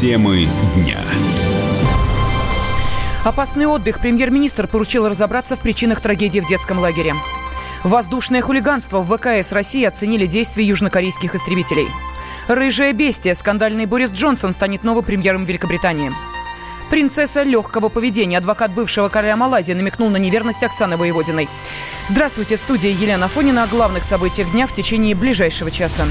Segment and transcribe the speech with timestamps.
[0.00, 0.96] Темы дня.
[3.22, 4.00] Опасный отдых.
[4.00, 7.12] Премьер-министр поручил разобраться в причинах трагедии в детском лагере.
[7.84, 11.86] Воздушное хулиганство в ВКС России оценили действия южнокорейских истребителей.
[12.48, 13.34] Рыжая бестия.
[13.34, 16.12] Скандальный Борис Джонсон станет новым премьером Великобритании.
[16.88, 18.38] Принцесса легкого поведения.
[18.38, 21.46] Адвокат бывшего короля Малайзии намекнул на неверность Оксаны Воеводиной.
[22.08, 26.06] Здравствуйте, в студии Елена Фонина о главных событиях дня в течение ближайшего часа.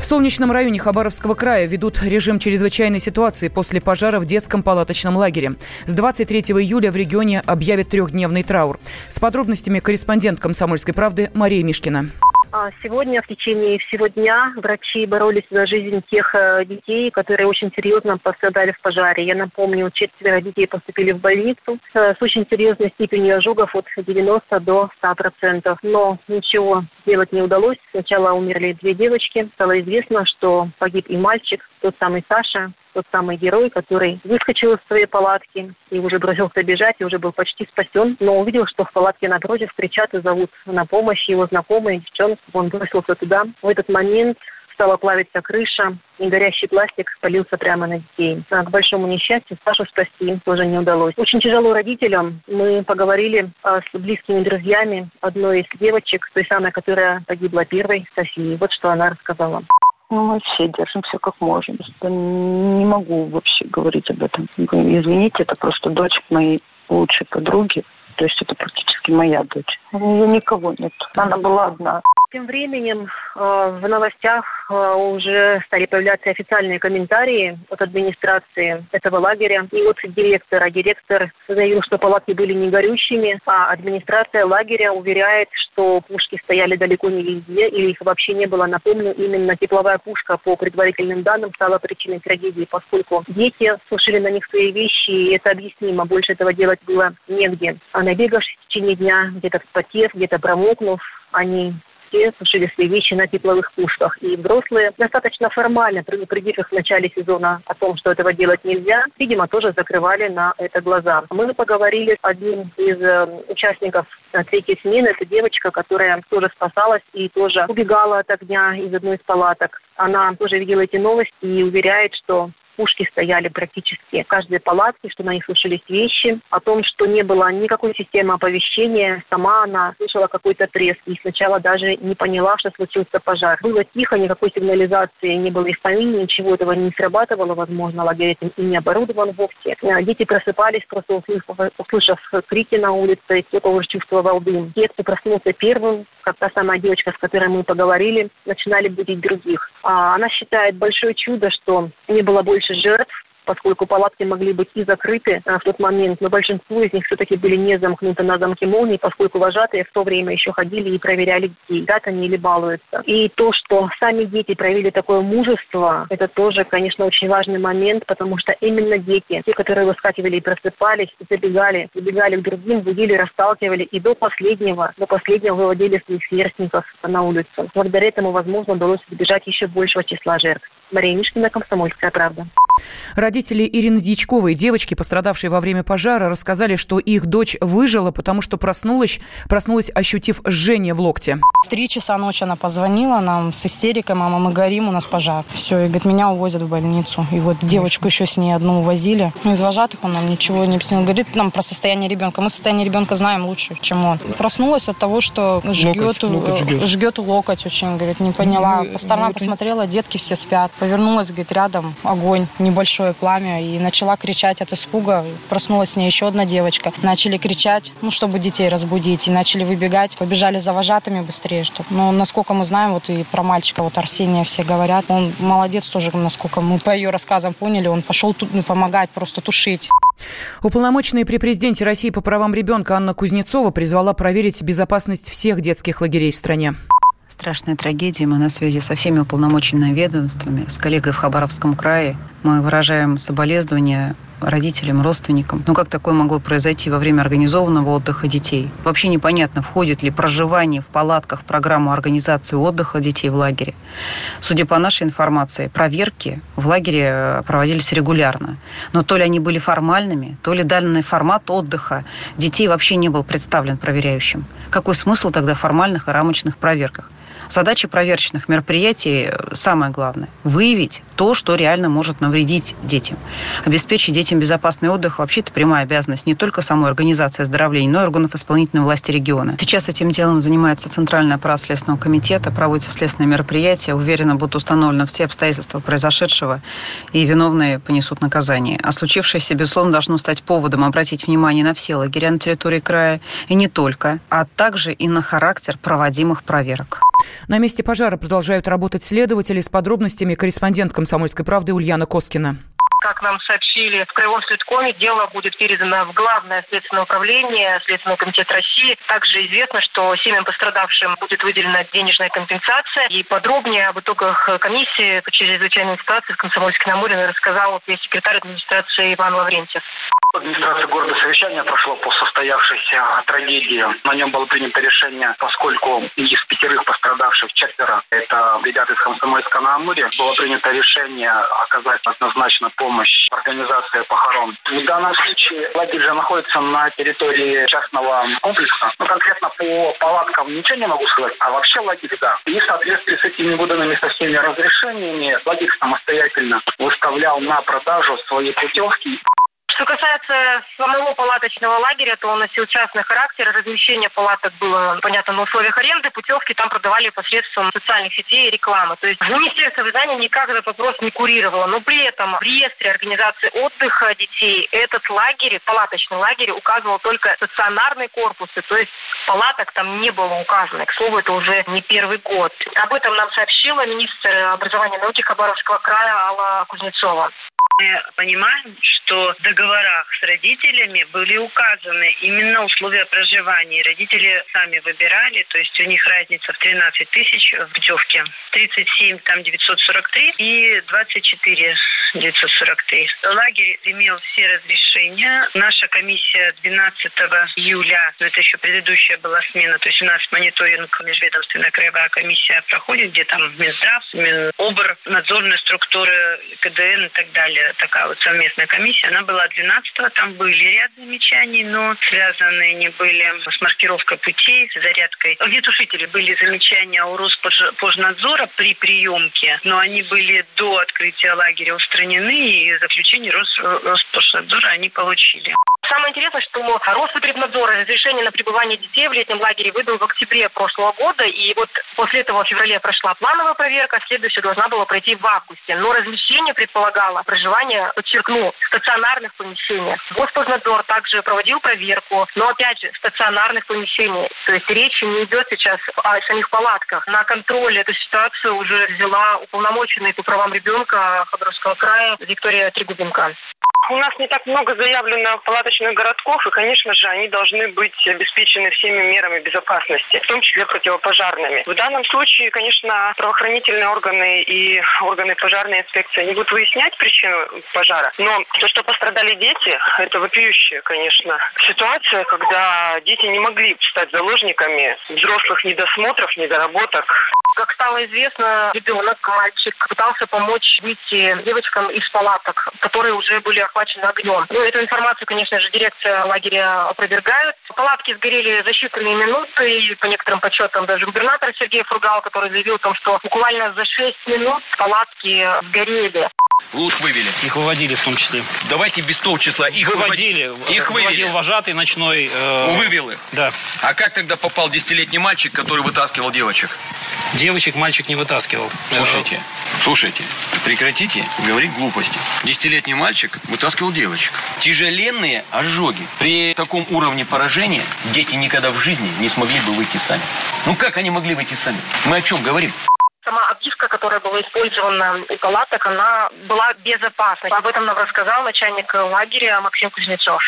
[0.00, 5.56] В солнечном районе Хабаровского края ведут режим чрезвычайной ситуации после пожара в детском палаточном лагере.
[5.86, 8.78] С 23 июля в регионе объявят трехдневный траур.
[9.08, 12.10] С подробностями корреспондент «Комсомольской правды» Мария Мишкина.
[12.50, 17.70] А сегодня в течение всего дня врачи боролись за жизнь тех э, детей, которые очень
[17.76, 19.26] серьезно пострадали в пожаре.
[19.26, 24.88] Я напомню, четверо детей поступили в больницу с очень серьезной степенью ожогов от 90 до
[25.02, 25.76] 100%.
[25.82, 27.76] Но ничего сделать не удалось.
[27.90, 29.50] Сначала умерли две девочки.
[29.54, 34.78] Стало известно, что погиб и мальчик, тот самый Саша, тот самый герой, который выскочил из
[34.88, 38.92] своей палатки и уже бросился бежать, и уже был почти спасен, но увидел, что в
[38.92, 42.42] палатке напротив кричат и зовут на помощь его знакомые девчонки.
[42.52, 43.44] Он бросился туда.
[43.62, 44.36] В этот момент
[44.74, 48.42] стала плавиться крыша, и горящий пластик спалился прямо на детей.
[48.50, 51.14] А, к большому несчастью, Сашу спасти тоже не удалось.
[51.16, 52.40] Очень тяжело родителям.
[52.48, 58.56] Мы поговорили а, с близкими друзьями одной из девочек, той самой, которая погибла первой, Софии.
[58.56, 59.62] Вот что она рассказала.
[60.10, 61.78] Ну, мы все держимся как можем.
[62.02, 64.48] Не могу вообще говорить об этом.
[64.56, 67.84] Извините, это просто дочь моей лучшей подруги.
[68.16, 69.78] То есть это практически моя дочь.
[69.92, 70.92] У нее никого нет.
[71.14, 72.02] Она была одна.
[72.30, 73.08] Тем временем э,
[73.80, 80.68] в новостях э, уже стали появляться официальные комментарии от администрации этого лагеря и от директора.
[80.68, 87.08] Директор заявил, что палатки были не горющими, а администрация лагеря уверяет, что пушки стояли далеко
[87.08, 88.66] не везде или их вообще не было.
[88.66, 94.44] Напомню, именно тепловая пушка, по предварительным данным, стала причиной трагедии, поскольку дети сушили на них
[94.50, 96.04] свои вещи, и это объяснимо.
[96.04, 97.78] Больше этого делать было негде.
[97.92, 101.00] А набегавшись в течение дня, где-то вспотев, где-то промокнув,
[101.32, 101.72] они
[102.08, 104.16] все сушили свои вещи на тепловых пушках.
[104.22, 109.04] И взрослые достаточно формально, предупредив их в начале сезона о том, что этого делать нельзя,
[109.18, 111.24] видимо, тоже закрывали на это глаза.
[111.30, 115.08] Мы поговорили с одним из э, участников э, третьей смены.
[115.08, 119.80] Это девочка, которая тоже спасалась и тоже убегала от огня из одной из палаток.
[119.96, 125.24] Она тоже видела эти новости и уверяет, что пушки стояли практически в каждой палатке, что
[125.24, 129.24] на них слышались вещи, о том, что не было никакой системы оповещения.
[129.28, 133.58] Сама она слышала какой-то треск и сначала даже не поняла, что случился пожар.
[133.62, 138.36] Было тихо, никакой сигнализации не было и в помине, ничего этого не срабатывало, возможно, лагерь
[138.40, 139.76] этим и не оборудован вовсе.
[139.82, 144.72] Э, дети просыпались, просто услышав, услышав крики на улице, кто-то уже чувствовал дым.
[144.76, 149.70] Те, проснулся первым, как та самая девочка, с которой мы поговорили, начинали будить других.
[149.82, 153.12] А она считает большое чудо, что не было больше больше жертв,
[153.44, 157.34] поскольку палатки могли быть и закрыты а, в тот момент, но большинство из них все-таки
[157.36, 161.50] были не замкнуты на замке молнии, поскольку вожатые в то время еще ходили и проверяли
[161.66, 163.00] детей, как они или балуются.
[163.06, 168.36] И то, что сами дети проявили такое мужество, это тоже, конечно, очень важный момент, потому
[168.36, 173.98] что именно дети, те, которые выскакивали и просыпались, забегали, забегали к другим, будили, расталкивали и
[173.98, 177.70] до последнего, до последнего выводили своих сверстников на улицу.
[177.74, 180.68] Благодаря этому, возможно, удалось избежать еще большего числа жертв.
[180.90, 182.48] Мария Мишкина, Комсомольская правда.
[183.16, 188.56] Родители Ирины Дьячковой, девочки, пострадавшей во время пожара, рассказали, что их дочь выжила, потому что
[188.56, 191.38] проснулась, проснулась, ощутив жжение в локте.
[191.64, 195.44] В три часа ночи она позвонила нам с истерикой, мама, мы горим, у нас пожар.
[195.52, 197.26] Все, и говорит, меня увозят в больницу.
[197.32, 199.32] И вот девочку еще с ней одну увозили.
[199.44, 201.02] Ну, из вожатых он нам ничего не объяснил.
[201.02, 202.40] Говорит нам про состояние ребенка.
[202.40, 204.18] Мы состояние ребенка знаем лучше, чем он.
[204.18, 206.82] Проснулась от того, что жгет, локоть, локоть жгет.
[206.84, 208.84] жгет локоть очень, говорит, не поняла.
[208.84, 210.70] Ну, По сторонам посмотрела, детки все спят.
[210.78, 215.24] Повернулась, говорит, рядом огонь, небольшое пламя, и начала кричать от испуга.
[215.48, 216.92] Проснулась с ней еще одна девочка.
[217.02, 220.12] Начали кричать, ну, чтобы детей разбудить, и начали выбегать.
[220.12, 221.84] Побежали за вожатыми быстрее, что.
[221.90, 226.16] Но насколько мы знаем, вот и про мальчика, вот Арсения все говорят, он молодец тоже,
[226.16, 229.88] насколько мы по ее рассказам поняли, он пошел тут ну, помогать, просто тушить.
[230.62, 236.32] Уполномоченная при президенте России по правам ребенка Анна Кузнецова призвала проверить безопасность всех детских лагерей
[236.32, 236.74] в стране
[237.28, 238.26] страшная трагедия.
[238.26, 242.16] Мы на связи со всеми уполномоченными ведомствами, с коллегой в Хабаровском крае.
[242.42, 245.64] Мы выражаем соболезнования родителям, родственникам.
[245.66, 248.70] Ну как такое могло произойти во время организованного отдыха детей?
[248.84, 253.74] Вообще непонятно, входит ли проживание в палатках в программу организации отдыха детей в лагере.
[254.40, 258.56] Судя по нашей информации, проверки в лагере э, проводились регулярно.
[258.92, 262.04] Но то ли они были формальными, то ли данный формат отдыха
[262.36, 264.44] детей вообще не был представлен проверяющим.
[264.70, 267.10] Какой смысл тогда в формальных и рамочных проверках?
[267.50, 273.18] Задача проверочных мероприятий э, самое главное– выявить то, что реально может навредить детям.
[273.64, 278.34] Обеспечить детям безопасный отдых– вообще-то прямая обязанность не только самой организации оздоровления, но и органов
[278.34, 279.56] исполнительной власти региона.
[279.58, 283.94] Сейчас этим делом занимается Центральный аппарат Следственного комитета, проводятся следственные мероприятия.
[283.94, 286.60] Уверенно будут установлены все обстоятельства произошедшего,
[287.12, 288.78] и виновные понесут наказание.
[288.82, 293.54] А случившееся, безусловно, должно стать поводом обратить внимание на все лагеря на территории края, и
[293.54, 297.00] не только, а также и на характер проводимых проверок.
[297.48, 302.58] На месте пожара продолжают работать следователи с подробностями корреспондент «Комсомольской правды» Ульяна Коскина.
[303.00, 308.50] Как нам сообщили в Краевом следкоме, дело будет передано в Главное следственное управление, Следственный комитет
[308.50, 308.98] России.
[309.06, 313.06] Также известно, что семьям пострадавшим будет выделена денежная компенсация.
[313.10, 319.34] И подробнее об итогах комиссии по чрезвычайной ситуации в Комсомольске на рассказал пресс-секретарь администрации Иван
[319.34, 319.82] Лаврентьев.
[320.34, 323.86] Администрация города совещание прошло по состоявшейся трагедии.
[324.04, 329.76] На нем было принято решение, поскольку из пятерых пострадавших четверо– это ребята из Комсомольска на
[329.76, 334.56] Амуре, было принято решение оказать однозначно помощь организации похорон.
[334.64, 338.90] В данном случае лагерь же находится на территории частного комплекса.
[338.98, 342.38] Ну, конкретно по палаткам ничего не могу сказать, а вообще лагерь, да.
[342.46, 348.52] И в соответствии с этими выданными со всеми разрешениями, лагерь самостоятельно выставлял на продажу свои
[348.52, 349.20] путевки
[349.78, 353.52] что касается самого палаточного лагеря, то он носил частный характер.
[353.54, 356.10] Размещение палаток было, понятно, на условиях аренды.
[356.10, 358.96] Путевки там продавали посредством социальных сетей и рекламы.
[358.96, 361.66] То есть Министерство образования никак этот вопрос не курировало.
[361.66, 368.08] Но при этом в реестре организации отдыха детей этот лагерь, палаточный лагерь, указывал только стационарные
[368.08, 368.60] корпусы.
[368.62, 368.90] То есть
[369.28, 370.86] палаток там не было указано.
[370.86, 372.52] К слову, это уже не первый год.
[372.74, 377.30] Об этом нам сообщила министр образования и науки Хабаровского края Алла Кузнецова.
[377.80, 383.84] Мы понимаем, что в договорах с родителями были указаны именно условия проживания.
[383.84, 388.24] Родители сами выбирали, то есть у них разница в 13 тысяч в путевке.
[388.50, 391.76] 37, там 943 и 24
[392.14, 393.08] 943.
[393.22, 395.48] Лагерь имел все разрешения.
[395.54, 397.12] Наша комиссия 12
[397.56, 402.60] июля, ну это еще предыдущая была смена, то есть у нас мониторинг межведомственная краевая комиссия
[402.68, 409.08] проходит, где там Минздрав, Минобр, надзорные структуры, КДН и так далее такая вот совместная комиссия,
[409.08, 414.74] она была 12-го, там были ряд замечаний, но связанные не были с маркировкой путей, с
[414.74, 415.34] зарядкой.
[415.34, 422.78] Огнетушители были замечания у Роспожнадзора при приемке, но они были до открытия лагеря устранены, и
[422.78, 425.54] заключение Роспожнадзора они получили.
[425.88, 430.92] Самое интересное, что Роспотребнадзор разрешение на пребывание детей в летнем лагере выдал в октябре прошлого
[430.92, 435.26] года, и вот после этого в феврале прошла плановая проверка, следующая должна была пройти в
[435.26, 435.76] августе.
[435.76, 440.00] Но размещение предполагало проживание, подчеркну, в стационарных помещениях.
[440.10, 444.30] Госпотребнадзор также проводил проверку, но опять же стационарных помещениях.
[444.46, 447.06] То есть речи не идет сейчас о самих палатках.
[447.06, 453.34] На контроле эту ситуацию уже взяла уполномоченный по правам ребенка Хабаровского края Виктория Трегубенко.
[453.90, 458.68] У нас не так много заявлено палаточных городков, и, конечно же, они должны быть обеспечены
[458.70, 461.62] всеми мерами безопасности, в том числе противопожарными.
[461.64, 468.12] В данном случае, конечно, правоохранительные органы и органы пожарной инспекции не будут выяснять причину пожара.
[468.18, 474.96] Но то, что пострадали дети, это вопиющая, конечно, ситуация, когда дети не могли стать заложниками
[475.08, 477.32] взрослых недосмотров, недоработок.
[477.58, 484.04] Как стало известно, ребенок, мальчик, пытался помочь выйти девочкам из палаток, которые уже были охвачены
[484.04, 484.46] огнем.
[484.48, 487.56] Ну, эту информацию, конечно же, дирекция лагеря опровергает.
[487.74, 492.76] Палатки сгорели за считанные минуты, и по некоторым подсчетам даже губернатор Сергей Фургал, который заявил
[492.76, 496.30] о том, что буквально за 6 минут палатки сгорели.
[496.74, 497.28] Лук вывели.
[497.44, 498.44] Их выводили в том числе.
[498.68, 499.68] Давайте без того числа.
[499.68, 500.48] Их выводили.
[500.48, 500.76] выводили.
[500.76, 501.06] Их вывели.
[501.06, 502.30] Выводил вожатый ночной.
[502.32, 502.76] Э...
[502.76, 503.18] Вывел их?
[503.32, 503.52] Да.
[503.80, 506.70] А как тогда попал десятилетний мальчик, который вытаскивал девочек?
[507.34, 508.70] Девочек мальчик не вытаскивал.
[508.90, 509.40] Слушайте,
[509.82, 510.22] слушайте,
[510.64, 512.18] прекратите говорить глупости.
[512.44, 514.32] Десятилетний мальчик вытаскивал девочек.
[514.60, 516.06] Тяжеленные ожоги.
[516.18, 520.22] При таком уровне поражения дети никогда в жизни не смогли бы выйти сами.
[520.66, 521.78] Ну как они могли выйти сами?
[522.04, 522.72] Мы о чем говорим?
[523.28, 523.42] сама
[523.98, 527.50] которая была использована у палаток, она была безопасной.
[527.50, 530.40] Об этом нам рассказал начальник лагеря Максим Кузнецов.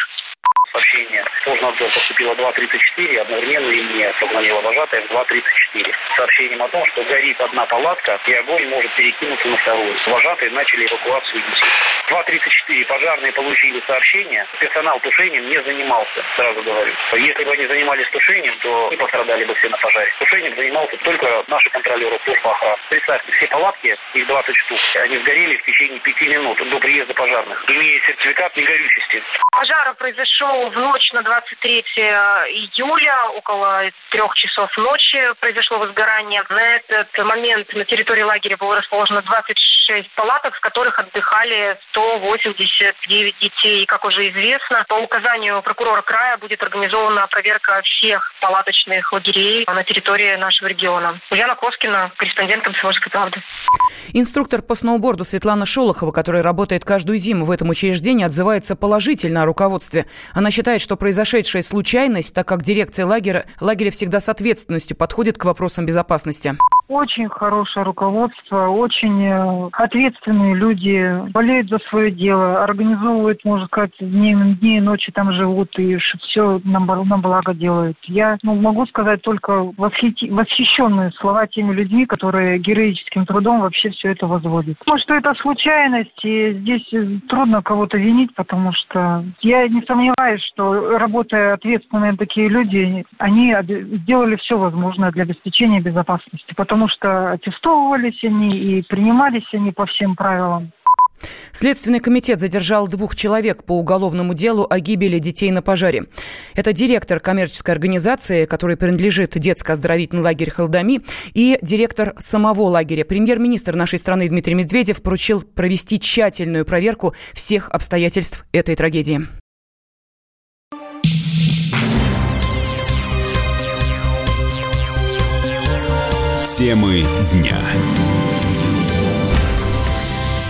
[0.72, 6.86] Сообщение Познадзор поступило 2.34, одновременно и мне позвонила вожатая в 2.34 с сообщением о том,
[6.86, 9.94] что горит одна палатка и огонь может перекинуться на вторую.
[10.06, 11.68] Вожатые начали эвакуацию детей.
[12.10, 16.92] 2.34 пожарные получили сообщение, персонал тушением не занимался, сразу говорю.
[17.12, 20.10] Если бы они занимались тушением, то мы пострадали бы все на пожаре.
[20.18, 22.76] Тушением занимался только наши контролеры службы охраны.
[22.88, 27.70] Представьте, все палатки, их 20 штук, они сгорели в течение 5 минут до приезда пожарных,
[27.70, 29.22] имея сертификат негорючести.
[29.52, 36.42] Пожар произошел в ночь на 23 июля, около трех часов ночи произошло возгорание.
[36.48, 43.82] На этот момент на территории лагеря было расположено 26 палаток, в которых отдыхали 189 детей.
[43.82, 49.84] И, как уже известно, по указанию прокурора края будет организована проверка всех палаточных лагерей на
[49.84, 51.20] территории нашего региона.
[51.30, 53.42] Ульяна Коскина, корреспондент «Комсомольской правды».
[54.14, 59.46] Инструктор по сноуборду Светлана Шолохова, которая работает каждую зиму в этом учреждении, отзывается положительно о
[59.46, 60.06] руководстве.
[60.34, 65.44] Она считает, что произошедшая случайность, так как дирекция лагеря, лагеря всегда с ответственностью подходит к
[65.44, 66.54] вопросам безопасности.
[66.90, 74.34] Очень хорошее руководство, очень э, ответственные люди, болеют за свое дело, организовывают, можно сказать, дни,
[74.56, 77.96] дни и ночи там живут и все на, на благо делают.
[78.06, 84.10] Я ну, могу сказать только восхити, восхищенные слова теми людьми, которые героическим трудом вообще все
[84.10, 84.76] это возводят.
[84.84, 86.92] Может, что это случайность, и здесь
[87.28, 93.54] трудно кого-то винить, потому что я не сомневаюсь, что работая ответственные такие люди, они
[94.02, 96.52] сделали все возможное для обеспечения безопасности.
[96.56, 100.72] Потому потому что аттестовывались они и принимались они по всем правилам.
[101.52, 106.04] Следственный комитет задержал двух человек по уголовному делу о гибели детей на пожаре.
[106.54, 111.00] Это директор коммерческой организации, которой принадлежит детско-оздоровительный лагерь «Халдами»,
[111.34, 113.04] и директор самого лагеря.
[113.04, 119.20] Премьер-министр нашей страны Дмитрий Медведев поручил провести тщательную проверку всех обстоятельств этой трагедии.
[126.60, 127.56] Темы дня.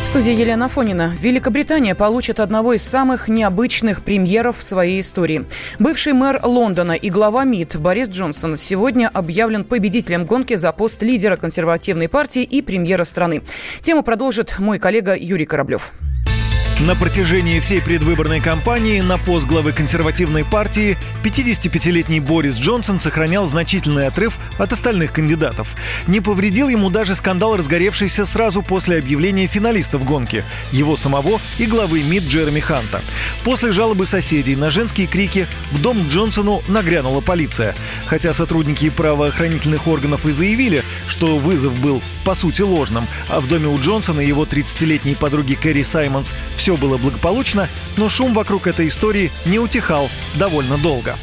[0.03, 1.13] В студии Елена Фонина.
[1.21, 5.47] Великобритания получит одного из самых необычных премьеров в своей истории.
[5.79, 11.37] Бывший мэр Лондона и глава МИД Борис Джонсон сегодня объявлен победителем гонки за пост лидера
[11.37, 13.43] консервативной партии и премьера страны.
[13.81, 15.93] Тему продолжит мой коллега Юрий Кораблев.
[16.87, 24.07] На протяжении всей предвыборной кампании на пост главы консервативной партии 55-летний Борис Джонсон сохранял значительный
[24.07, 25.77] отрыв от остальных кандидатов.
[26.07, 32.03] Не повредил ему даже скандал, разгоревшийся сразу после объявления финалистов гонки, его самого и главы
[32.03, 33.03] МИД Джереми Ханта.
[33.45, 37.75] После жалобы соседей на женские крики в дом Джонсону нагрянула полиция.
[38.07, 43.67] Хотя сотрудники правоохранительных органов и заявили, что вызов был по сути ложным, а в доме
[43.69, 48.69] у Джонсона и его 30-летней подруги Кэрри Саймонс все все было благополучно, но шум вокруг
[48.69, 51.17] этой истории не утихал довольно долго.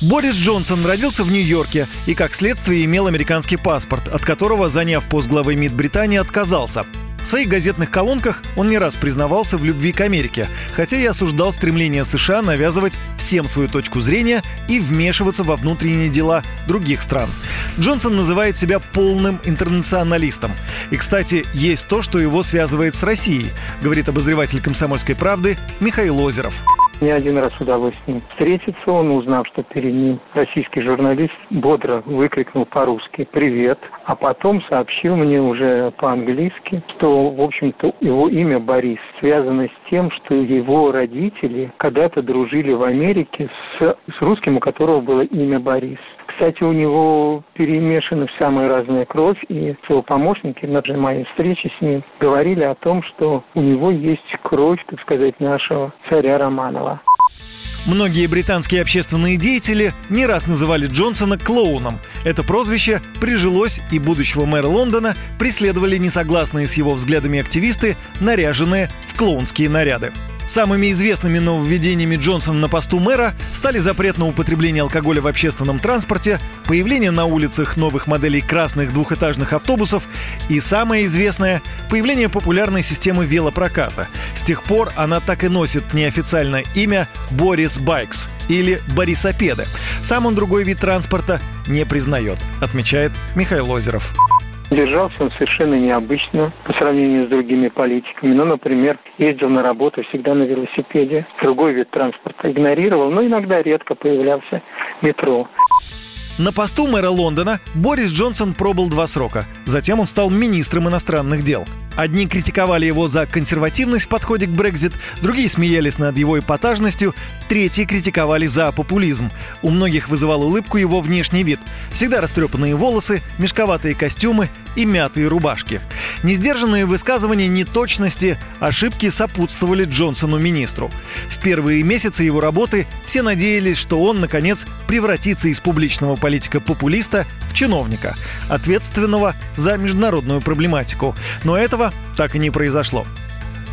[0.00, 5.28] Борис Джонсон родился в Нью-Йорке и, как следствие, имел американский паспорт, от которого, заняв пост
[5.28, 6.86] главы МИД Британии, отказался.
[7.22, 11.52] В своих газетных колонках он не раз признавался в любви к Америке, хотя и осуждал
[11.52, 17.28] стремление США навязывать всем свою точку зрения и вмешиваться во внутренние дела других стран.
[17.78, 20.52] Джонсон называет себя полным интернационалистом.
[20.90, 23.52] И, кстати, есть то, что его связывает с Россией,
[23.82, 26.54] говорит обозреватель «Комсомольской правды» Михаил Озеров.
[27.02, 28.92] Мне один раз удалось с ним встретиться.
[28.92, 35.40] Он, узнав, что перед ним российский журналист, бодро выкрикнул по-русски «Привет!», а потом сообщил мне
[35.40, 42.22] уже по-английски, что, в общем-то, его имя Борис связано с тем, что его родители когда-то
[42.22, 45.98] дружили в Америке с, с русским, у которого было имя Борис.
[46.42, 52.02] Кстати, у него перемешана самая разная кровь, и его помощники на моей встрече с ним
[52.18, 57.00] говорили о том, что у него есть кровь, так сказать, нашего царя Романова.
[57.86, 61.94] Многие британские общественные деятели не раз называли Джонсона клоуном.
[62.24, 69.16] Это прозвище прижилось, и будущего мэра Лондона преследовали несогласные с его взглядами активисты, наряженные в
[69.16, 70.10] клоунские наряды.
[70.46, 76.40] Самыми известными нововведениями Джонсона на посту мэра стали запрет на употребление алкоголя в общественном транспорте,
[76.66, 80.04] появление на улицах новых моделей красных двухэтажных автобусов
[80.48, 84.08] и самое известное– появление популярной системы велопроката.
[84.34, 89.64] С тех пор она так и носит неофициальное имя Борис Байкс или Борисопеды.
[90.02, 94.12] Сам он другой вид транспорта не признает, отмечает Михаил Озеров.
[94.72, 98.32] Держался он совершенно необычно по сравнению с другими политиками.
[98.32, 101.26] Ну, например, ездил на работу всегда на велосипеде.
[101.42, 104.62] Другой вид транспорта игнорировал, но иногда редко появлялся
[105.02, 105.46] метро.
[106.38, 109.44] На посту мэра Лондона Борис Джонсон пробыл два срока.
[109.66, 111.64] Затем он стал министром иностранных дел.
[111.96, 117.14] Одни критиковали его за консервативность в подходе к Брекзит, другие смеялись над его эпатажностью,
[117.48, 119.30] третьи критиковали за популизм.
[119.62, 121.60] У многих вызывал улыбку его внешний вид.
[121.90, 125.80] Всегда растрепанные волосы, мешковатые костюмы и мятые рубашки.
[126.22, 130.90] Несдержанные высказывания неточности, ошибки сопутствовали Джонсону-министру.
[131.28, 137.54] В первые месяцы его работы все надеялись, что он, наконец, превратится из публичного политика-популиста в
[137.54, 138.14] чиновника,
[138.48, 141.14] ответственного за международную проблематику.
[141.44, 141.81] Но этого
[142.16, 143.06] так и не произошло.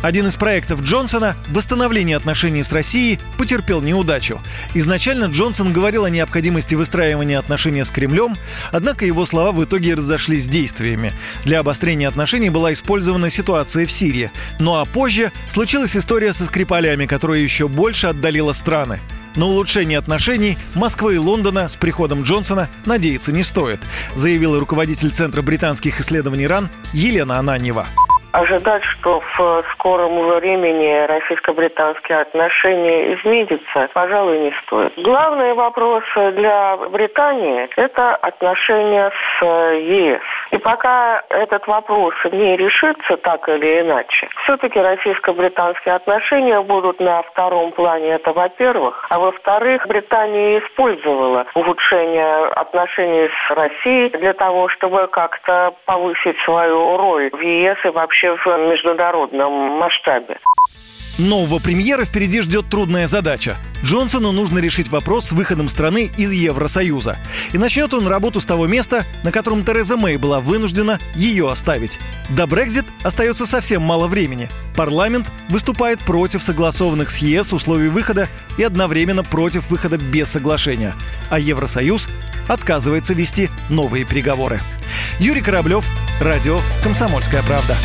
[0.02, 4.40] Один из проектов Джонсона– восстановление отношений с Россией– потерпел неудачу.
[4.72, 8.34] Изначально Джонсон говорил о необходимости выстраивания отношений с Кремлем,
[8.72, 11.12] однако его слова в итоге разошлись с действиями.
[11.44, 14.30] Для обострения отношений была использована ситуация в Сирии.
[14.58, 19.00] Ну а позже случилась история со Скрипалями, которая еще больше отдалила страны.
[19.36, 23.78] На улучшение отношений Москвы и Лондона с приходом Джонсона надеяться не стоит,
[24.16, 27.86] заявила руководитель Центра британских исследований РАН Елена Ананьева.
[28.32, 34.92] Ожидать, что в скором времени российско-британские отношения изменятся, пожалуй, не стоит.
[34.96, 40.22] Главный вопрос для Британии– это отношения с ЕС.
[40.50, 47.70] И пока этот вопрос не решится так или иначе, все-таки российско-британские отношения будут на втором
[47.72, 49.06] плане, это во-первых.
[49.10, 57.30] А во-вторых, Британия использовала улучшение отношений с Россией для того, чтобы как-то повысить свою роль
[57.30, 60.38] в ЕС и вообще в международном масштабе.
[61.20, 63.58] Нового премьера впереди ждет трудная задача.
[63.84, 67.18] Джонсону нужно решить вопрос с выходом страны из Евросоюза.
[67.52, 72.00] И начнет он работу с того места, на котором Тереза Мэй была вынуждена ее оставить.
[72.30, 74.48] До Брекзит остается совсем мало времени.
[74.74, 80.94] Парламент выступает против согласованных с ЕС условий выхода и одновременно против выхода без соглашения.
[81.28, 82.08] А Евросоюз
[82.48, 84.60] отказывается вести новые переговоры.
[85.18, 85.84] Юрий Кораблев,
[86.22, 87.76] Радио «Комсомольская правда».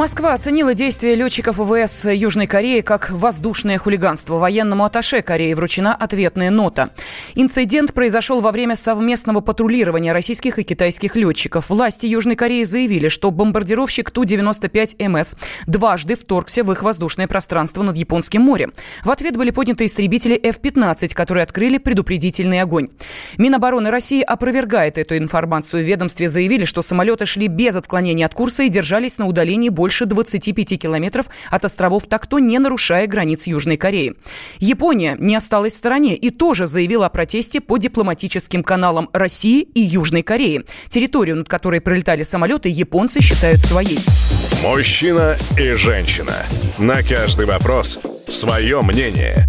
[0.00, 4.38] Москва оценила действия летчиков ВВС Южной Кореи как воздушное хулиганство.
[4.38, 6.88] Военному атташе Кореи вручена ответная нота.
[7.34, 11.68] Инцидент произошел во время совместного патрулирования российских и китайских летчиков.
[11.68, 18.40] Власти Южной Кореи заявили, что бомбардировщик Ту-95МС дважды вторгся в их воздушное пространство над Японским
[18.40, 18.72] морем.
[19.04, 22.88] В ответ были подняты истребители F-15, которые открыли предупредительный огонь.
[23.36, 25.84] Минобороны России опровергает эту информацию.
[25.84, 29.89] В ведомстве заявили, что самолеты шли без отклонения от курса и держались на удалении больше
[29.90, 34.14] больше 25 километров от островов Такто, не нарушая границ Южной Кореи.
[34.60, 39.80] Япония не осталась в стороне и тоже заявила о протесте по дипломатическим каналам России и
[39.80, 40.62] Южной Кореи.
[40.86, 43.98] Территорию, над которой пролетали самолеты, японцы считают своей.
[44.62, 46.36] Мужчина и женщина.
[46.78, 47.98] На каждый вопрос
[48.28, 49.48] свое мнение.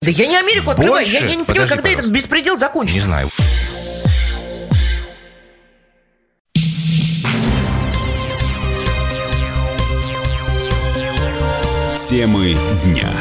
[0.00, 1.04] Да я не Америку открываю.
[1.06, 2.00] Я, я не понимаю, когда пожалуйста.
[2.00, 3.00] этот беспредел закончится.
[3.00, 3.28] Не знаю.
[12.08, 13.12] Темы дня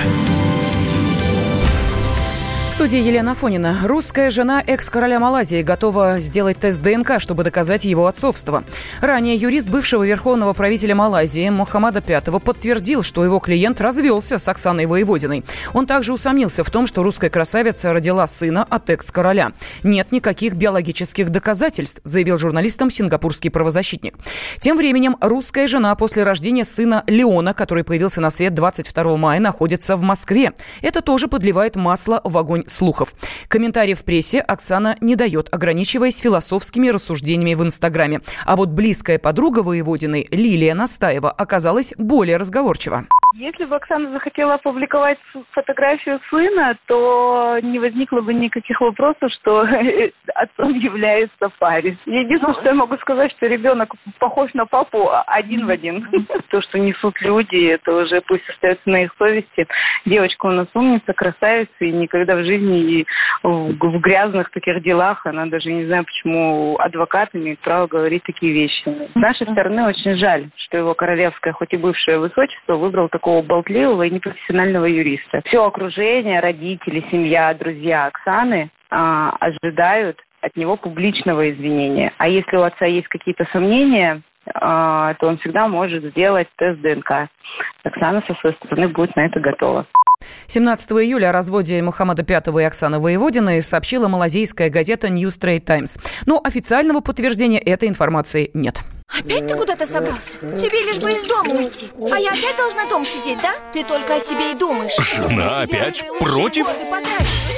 [2.77, 3.75] студии Елена Фонина.
[3.85, 8.63] Русская жена экс-короля Малайзии готова сделать тест ДНК, чтобы доказать его отцовство.
[9.01, 14.85] Ранее юрист бывшего верховного правителя Малайзии Мухаммада V подтвердил, что его клиент развелся с Оксаной
[14.85, 15.43] Воеводиной.
[15.73, 19.53] Он также усомнился в том, что русская красавица родила сына от экс-короля.
[19.81, 24.13] Нет никаких биологических доказательств, заявил журналистам сингапурский правозащитник.
[24.59, 29.97] Тем временем русская жена после рождения сына Леона, который появился на свет 22 мая, находится
[29.97, 30.53] в Москве.
[30.83, 33.13] Это тоже подливает масло в огонь слухов.
[33.47, 38.21] Комментарии в прессе Оксана не дает, ограничиваясь философскими рассуждениями в Инстаграме.
[38.45, 43.07] А вот близкая подруга Воеводиной Лилия Настаева оказалась более разговорчива.
[43.33, 45.19] Если бы Оксана захотела опубликовать
[45.51, 49.67] фотографию сына, то не возникло бы никаких вопросов, что
[50.33, 51.97] отцом является Фарис.
[52.05, 56.07] Единственное, что я могу сказать, что ребенок похож на папу один в один.
[56.49, 59.67] То, что несут люди, это уже пусть остается на их совести.
[60.05, 63.05] Девочка у нас умница, красавица, и никогда в жизни
[63.43, 68.83] в грязных таких делах она даже не знаю, почему адвокат имеет право говорить такие вещи.
[69.11, 74.03] С нашей стороны очень жаль, что его королевское, хоть и бывшее высочество, выбрал такого болтливого
[74.03, 75.41] и непрофессионального юриста.
[75.45, 82.13] Все окружение, родители, семья, друзья Оксаны а, ожидают от него публичного извинения.
[82.19, 84.21] А если у отца есть какие-то сомнения,
[84.53, 87.29] то он всегда может сделать тест ДНК.
[87.83, 89.85] Оксана со своей стороны будет на это готова.
[90.47, 95.99] 17 июля о разводе Мухаммада V и Оксаны Воеводиной сообщила малазийская газета New Straight Times.
[96.25, 98.83] Но официального подтверждения этой информации нет.
[99.07, 100.37] Опять ты куда-то собрался?
[100.39, 101.89] Тебе лишь бы из дома уйти.
[102.11, 103.53] А я опять должна дом сидеть, да?
[103.71, 104.97] Ты только о себе и думаешь.
[104.97, 106.67] Жена опять против?